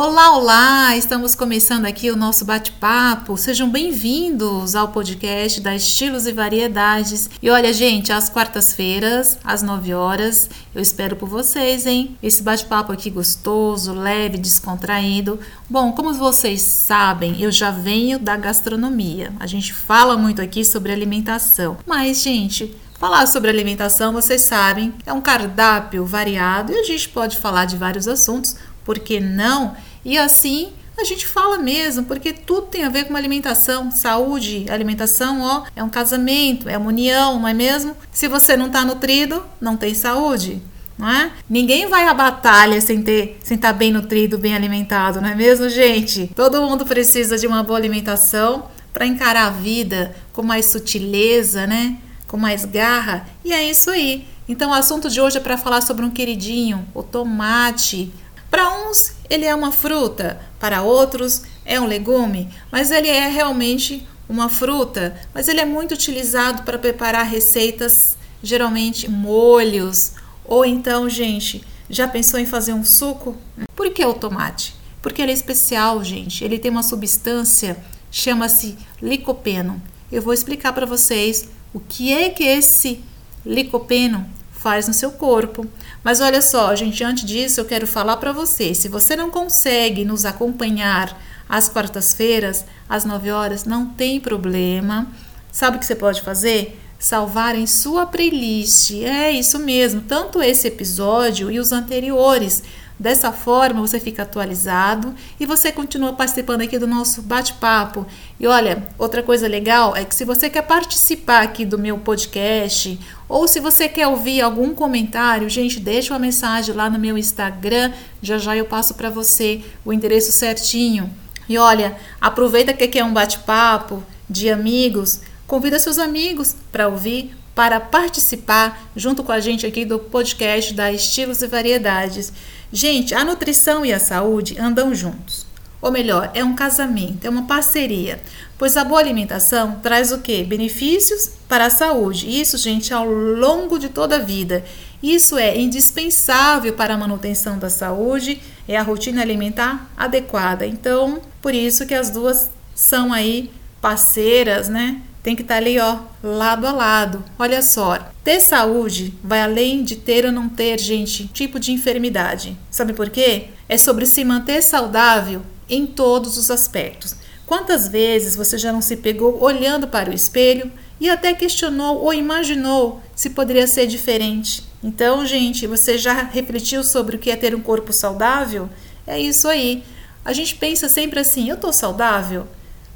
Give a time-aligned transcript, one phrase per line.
[0.00, 0.96] Olá, olá!
[0.96, 3.36] Estamos começando aqui o nosso bate-papo.
[3.36, 7.28] Sejam bem-vindos ao podcast da Estilos e Variedades.
[7.42, 12.16] E olha, gente, às quartas-feiras, às 9 horas, eu espero por vocês, hein?
[12.22, 15.40] Esse bate-papo aqui gostoso, leve, descontraído.
[15.68, 19.32] Bom, como vocês sabem, eu já venho da gastronomia.
[19.40, 21.76] A gente fala muito aqui sobre alimentação.
[21.84, 27.36] Mas, gente, Falar sobre alimentação, vocês sabem, é um cardápio variado e a gente pode
[27.36, 29.76] falar de vários assuntos, por que não?
[30.08, 35.42] E assim a gente fala mesmo, porque tudo tem a ver com alimentação, saúde, alimentação,
[35.42, 37.94] ó, é um casamento, é uma união, não é mesmo?
[38.10, 40.60] Se você não está nutrido, não tem saúde.
[40.96, 41.30] Não é?
[41.48, 45.34] Ninguém vai à batalha sem ter, sem estar tá bem nutrido, bem alimentado, não é
[45.34, 46.28] mesmo, gente?
[46.34, 51.98] Todo mundo precisa de uma boa alimentação para encarar a vida com mais sutileza, né?
[52.26, 53.28] Com mais garra.
[53.44, 54.26] E é isso aí.
[54.48, 58.10] Então, o assunto de hoje é para falar sobre um queridinho, o tomate.
[58.50, 64.06] Para uns, ele é uma fruta, para outros, é um legume, mas ele é realmente
[64.28, 70.12] uma fruta, mas ele é muito utilizado para preparar receitas, geralmente molhos,
[70.44, 73.36] ou então, gente, já pensou em fazer um suco?
[73.76, 74.74] Por que o tomate?
[75.02, 76.42] Porque ele é especial, gente.
[76.42, 77.76] Ele tem uma substância,
[78.10, 79.80] chama-se licopeno.
[80.10, 83.04] Eu vou explicar para vocês o que é que esse
[83.44, 84.26] licopeno
[84.58, 85.66] faz no seu corpo.
[86.02, 90.04] Mas olha só, gente, antes disso eu quero falar para você, se você não consegue
[90.04, 95.06] nos acompanhar às quartas-feiras, às 9 horas, não tem problema.
[95.50, 96.78] Sabe o que você pode fazer?
[96.98, 98.90] Salvar em sua playlist.
[99.02, 102.62] É isso mesmo, tanto esse episódio e os anteriores.
[102.98, 108.04] Dessa forma, você fica atualizado e você continua participando aqui do nosso bate-papo.
[108.40, 112.98] E olha, outra coisa legal é que se você quer participar aqui do meu podcast
[113.28, 117.92] ou se você quer ouvir algum comentário, gente, deixa uma mensagem lá no meu Instagram,
[118.20, 121.08] já já eu passo para você o endereço certinho.
[121.48, 127.37] E olha, aproveita que aqui é um bate-papo de amigos, convida seus amigos para ouvir,
[127.58, 132.32] para participar junto com a gente aqui do podcast da Estilos e Variedades.
[132.72, 135.44] Gente, a nutrição e a saúde andam juntos.
[135.82, 138.20] Ou melhor, é um casamento, é uma parceria.
[138.56, 140.44] Pois a boa alimentação traz o que?
[140.44, 142.30] Benefícios para a saúde.
[142.40, 144.64] Isso, gente, ao longo de toda a vida.
[145.02, 150.64] Isso é indispensável para a manutenção da saúde, é a rotina alimentar adequada.
[150.64, 155.02] Então, por isso que as duas são aí parceiras, né?
[155.28, 157.22] Tem que estar tá ali, ó, lado a lado.
[157.38, 162.56] Olha só, ter saúde vai além de ter ou não ter, gente, tipo de enfermidade.
[162.70, 163.48] Sabe por quê?
[163.68, 167.14] É sobre se manter saudável em todos os aspectos.
[167.44, 172.14] Quantas vezes você já não se pegou olhando para o espelho e até questionou ou
[172.14, 174.64] imaginou se poderia ser diferente?
[174.82, 178.70] Então, gente, você já refletiu sobre o que é ter um corpo saudável?
[179.06, 179.84] É isso aí.
[180.24, 182.48] A gente pensa sempre assim: eu tô saudável?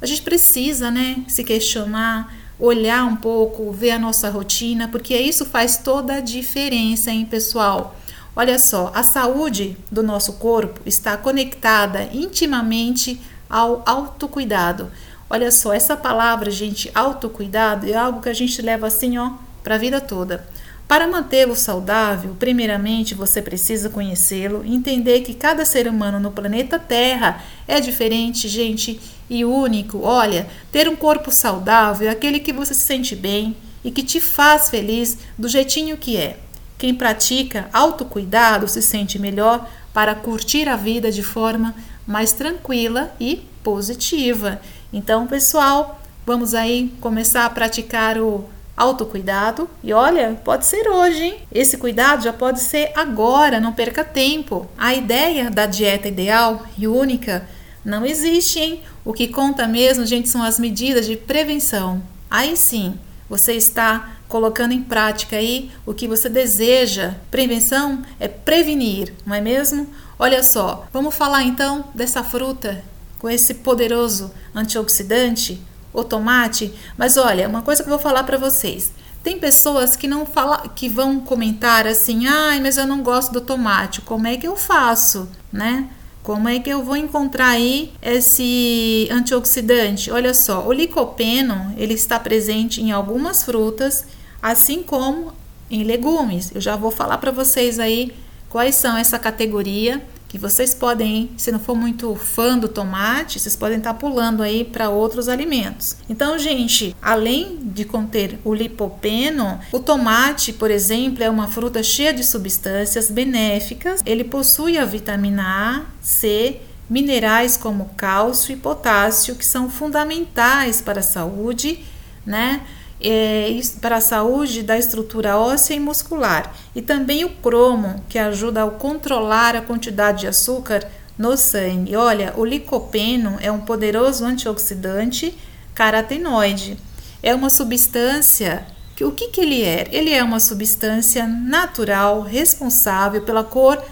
[0.03, 5.45] A gente precisa, né, se questionar, olhar um pouco, ver a nossa rotina, porque isso
[5.45, 7.95] faz toda a diferença, hein, pessoal?
[8.35, 13.17] Olha só, a saúde do nosso corpo está conectada intimamente
[13.49, 14.91] ao autocuidado.
[15.29, 19.31] Olha só, essa palavra, gente, autocuidado, é algo que a gente leva assim, ó,
[19.63, 20.45] para a vida toda.
[20.93, 27.43] Para mantê-lo saudável, primeiramente você precisa conhecê-lo, entender que cada ser humano no planeta Terra
[27.67, 30.01] é diferente, gente, e único.
[30.03, 34.21] Olha, ter um corpo saudável é aquele que você se sente bem e que te
[34.21, 36.37] faz feliz do jeitinho que é.
[36.77, 41.73] Quem pratica autocuidado se sente melhor para curtir a vida de forma
[42.05, 44.61] mais tranquila e positiva.
[44.93, 49.69] Então, pessoal, vamos aí começar a praticar o autocuidado.
[49.83, 51.37] E olha, pode ser hoje, hein?
[51.51, 54.67] Esse cuidado já pode ser agora, não perca tempo.
[54.77, 57.47] A ideia da dieta ideal e única
[57.83, 58.81] não existe, hein?
[59.05, 62.01] O que conta mesmo, gente, são as medidas de prevenção.
[62.29, 62.97] Aí sim,
[63.29, 67.15] você está colocando em prática aí o que você deseja.
[67.29, 69.87] Prevenção é prevenir, não é mesmo?
[70.17, 72.83] Olha só, vamos falar então dessa fruta
[73.19, 75.61] com esse poderoso antioxidante
[75.93, 76.73] o tomate.
[76.97, 78.91] Mas olha, uma coisa que eu vou falar para vocês.
[79.23, 83.41] Tem pessoas que não fala, que vão comentar assim: "Ai, mas eu não gosto do
[83.41, 84.01] tomate.
[84.01, 85.87] Como é que eu faço?", né?
[86.23, 90.09] Como é que eu vou encontrar aí esse antioxidante?
[90.09, 94.05] Olha só, o licopeno, ele está presente em algumas frutas,
[94.41, 95.33] assim como
[95.69, 96.51] em legumes.
[96.55, 98.13] Eu já vou falar para vocês aí
[98.49, 100.01] quais são essa categoria
[100.33, 104.41] que vocês podem, se não for muito fã do tomate, vocês podem estar tá pulando
[104.41, 105.95] aí para outros alimentos.
[106.09, 112.11] Então, gente, além de conter o lipopeno, o tomate, por exemplo, é uma fruta cheia
[112.11, 114.01] de substâncias benéficas.
[114.07, 121.01] Ele possui a vitamina A, C, minerais como cálcio e potássio, que são fundamentais para
[121.01, 121.85] a saúde,
[122.25, 122.61] né?
[123.03, 126.55] É, para a saúde da estrutura óssea e muscular.
[126.73, 131.95] E também o cromo, que ajuda a controlar a quantidade de açúcar no sangue.
[131.95, 135.37] Olha, o licopeno é um poderoso antioxidante
[135.73, 136.77] carotenoide.
[137.21, 138.65] É uma substância
[138.95, 139.87] que o que, que ele é?
[139.91, 143.83] Ele é uma substância natural responsável pela cor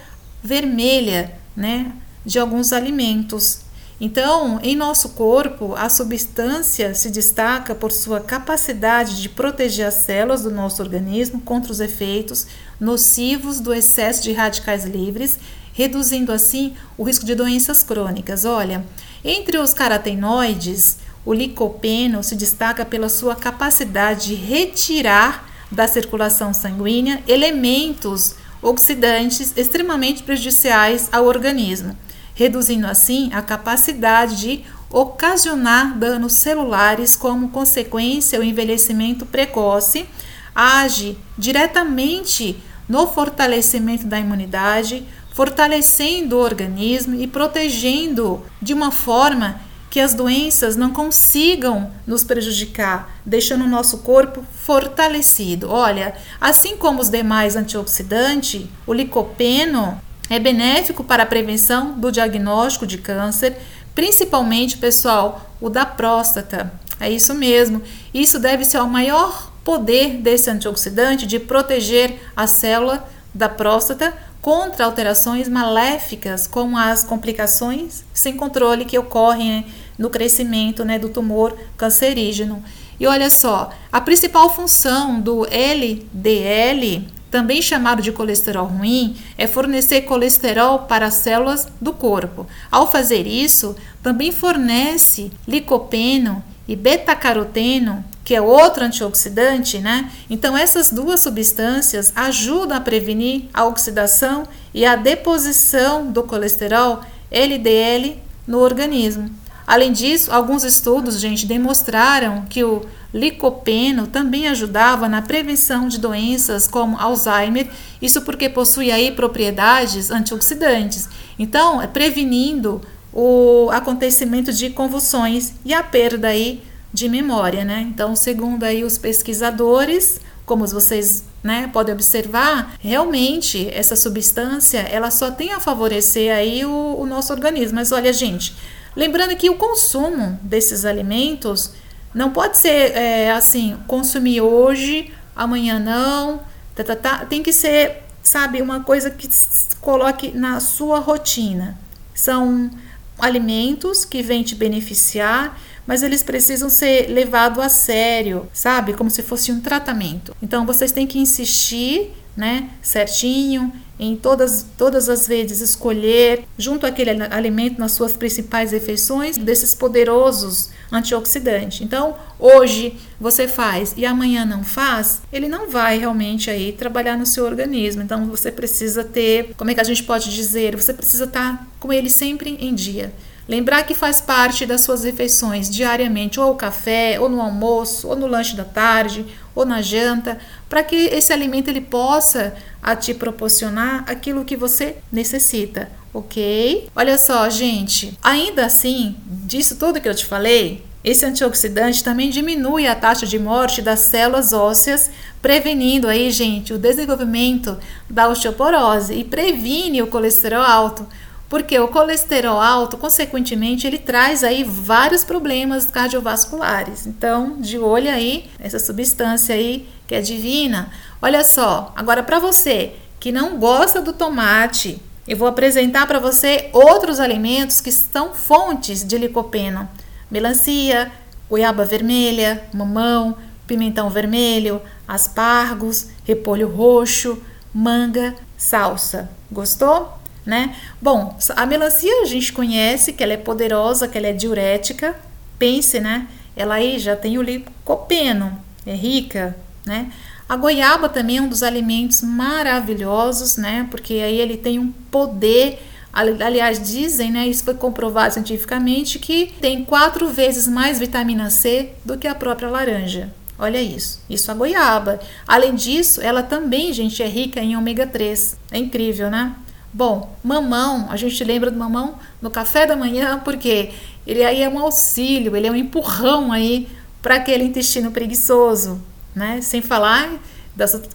[0.44, 1.92] vermelha, né,
[2.26, 3.62] de alguns alimentos.
[4.04, 10.42] Então, em nosso corpo, a substância se destaca por sua capacidade de proteger as células
[10.42, 12.48] do nosso organismo contra os efeitos
[12.80, 15.38] nocivos do excesso de radicais livres
[15.74, 18.44] reduzindo assim o risco de doenças crônicas.
[18.44, 18.84] Olha,
[19.24, 27.24] entre os carotenoides, o licopeno se destaca pela sua capacidade de retirar da circulação sanguínea
[27.28, 31.96] elementos oxidantes extremamente prejudiciais ao organismo,
[32.34, 40.06] reduzindo assim a capacidade de ocasionar danos celulares como consequência o envelhecimento precoce,
[40.54, 50.00] age diretamente no fortalecimento da imunidade, fortalecendo o organismo e protegendo de uma forma que
[50.00, 55.70] as doenças não consigam nos prejudicar, deixando o nosso corpo fortalecido.
[55.70, 60.02] Olha, assim como os demais antioxidantes, o licopeno
[60.32, 63.58] é benéfico para a prevenção do diagnóstico de câncer,
[63.94, 66.72] principalmente, pessoal, o da próstata.
[67.02, 67.82] É isso mesmo.
[68.14, 73.06] Isso deve ser o maior poder desse antioxidante de proteger a célula
[73.36, 79.66] da próstata contra alterações maléficas como as complicações sem controle que ocorrem
[79.98, 82.64] no crescimento né, do tumor cancerígeno.
[82.98, 90.02] E olha só, a principal função do LDL, também chamado de colesterol ruim, é fornecer
[90.02, 92.46] colesterol para as células do corpo.
[92.70, 100.12] Ao fazer isso, também fornece licopeno e beta-caroteno que é outro antioxidante, né?
[100.30, 107.02] Então essas duas substâncias ajudam a prevenir a oxidação e a deposição do colesterol
[107.32, 109.41] LDL no organismo.
[109.72, 112.82] Além disso, alguns estudos, gente, demonstraram que o
[113.14, 117.70] licopeno também ajudava na prevenção de doenças como Alzheimer,
[118.02, 121.08] isso porque possui aí propriedades antioxidantes.
[121.40, 122.82] Então, é prevenindo
[123.14, 126.62] o acontecimento de convulsões e a perda aí
[126.94, 127.88] de memória, né?
[127.90, 135.32] Então, segundo aí os pesquisadores, como vocês né, podem observar, realmente essa substância ela só
[135.32, 137.76] tem a favorecer aí o, o nosso organismo.
[137.76, 138.54] Mas olha, gente,
[138.96, 141.72] lembrando que o consumo desses alimentos
[142.14, 146.42] não pode ser é, assim, consumir hoje, amanhã não,
[146.76, 147.26] tá, tá, tá.
[147.26, 149.30] tem que ser, sabe, uma coisa que
[149.80, 151.78] coloque na sua rotina.
[152.14, 152.70] São
[153.18, 158.94] alimentos que vêm te beneficiar mas eles precisam ser levados a sério, sabe?
[158.94, 160.36] Como se fosse um tratamento.
[160.42, 167.12] Então vocês têm que insistir, né, certinho, em todas, todas as vezes escolher, junto àquele
[167.26, 171.82] alimento, nas suas principais refeições, desses poderosos antioxidantes.
[171.82, 177.26] Então, hoje você faz e amanhã não faz, ele não vai realmente aí trabalhar no
[177.28, 178.02] seu organismo.
[178.02, 180.76] Então, você precisa ter, como é que a gente pode dizer?
[180.76, 183.14] Você precisa estar com ele sempre em dia.
[183.48, 188.16] Lembrar que faz parte das suas refeições diariamente, ou ao café, ou no almoço, ou
[188.16, 190.38] no lanche da tarde, ou na janta,
[190.70, 196.90] para que esse alimento ele possa a te proporcionar aquilo que você necessita, ok?
[196.96, 202.88] Olha só, gente, ainda assim, disso tudo que eu te falei, esse antioxidante também diminui
[202.88, 205.10] a taxa de morte das células ósseas,
[205.42, 207.76] prevenindo aí, gente, o desenvolvimento
[208.08, 211.08] da osteoporose e previne o colesterol alto.
[211.52, 217.06] Porque o colesterol alto, consequentemente, ele traz aí vários problemas cardiovasculares.
[217.06, 220.90] Então, de olho aí, essa substância aí que é divina.
[221.22, 226.70] Olha só, agora para você que não gosta do tomate, eu vou apresentar para você
[226.72, 229.90] outros alimentos que são fontes de licopeno:
[230.32, 231.12] melancia,
[231.50, 233.36] goiaba vermelha, mamão,
[233.68, 237.44] pimentão vermelho, aspargos, repolho roxo,
[237.74, 239.30] manga, salsa.
[239.52, 240.21] Gostou?
[240.46, 240.76] Né?
[241.02, 245.16] Bom, a melancia a gente conhece que ela é poderosa, que ela é diurética.
[245.60, 246.28] Pense, né?
[246.56, 249.56] Ela aí já tem o licopeno, é rica,
[249.86, 250.12] né?
[250.50, 253.88] A goiaba também é um dos alimentos maravilhosos, né?
[253.90, 255.80] Porque aí ele tem um poder
[256.14, 262.18] Aliás, dizem, né, isso foi comprovado cientificamente, que tem quatro vezes mais vitamina C do
[262.18, 263.34] que a própria laranja.
[263.58, 265.20] Olha isso, isso a goiaba.
[265.48, 268.58] Além disso, ela também, gente, é rica em ômega 3.
[268.72, 269.56] É incrível, né?
[269.94, 273.92] Bom, mamão, a gente lembra do mamão no café da manhã porque
[274.26, 276.88] ele aí é um auxílio, ele é um empurrão aí
[277.22, 279.02] para aquele intestino preguiçoso,
[279.36, 279.60] né?
[279.62, 280.40] Sem falar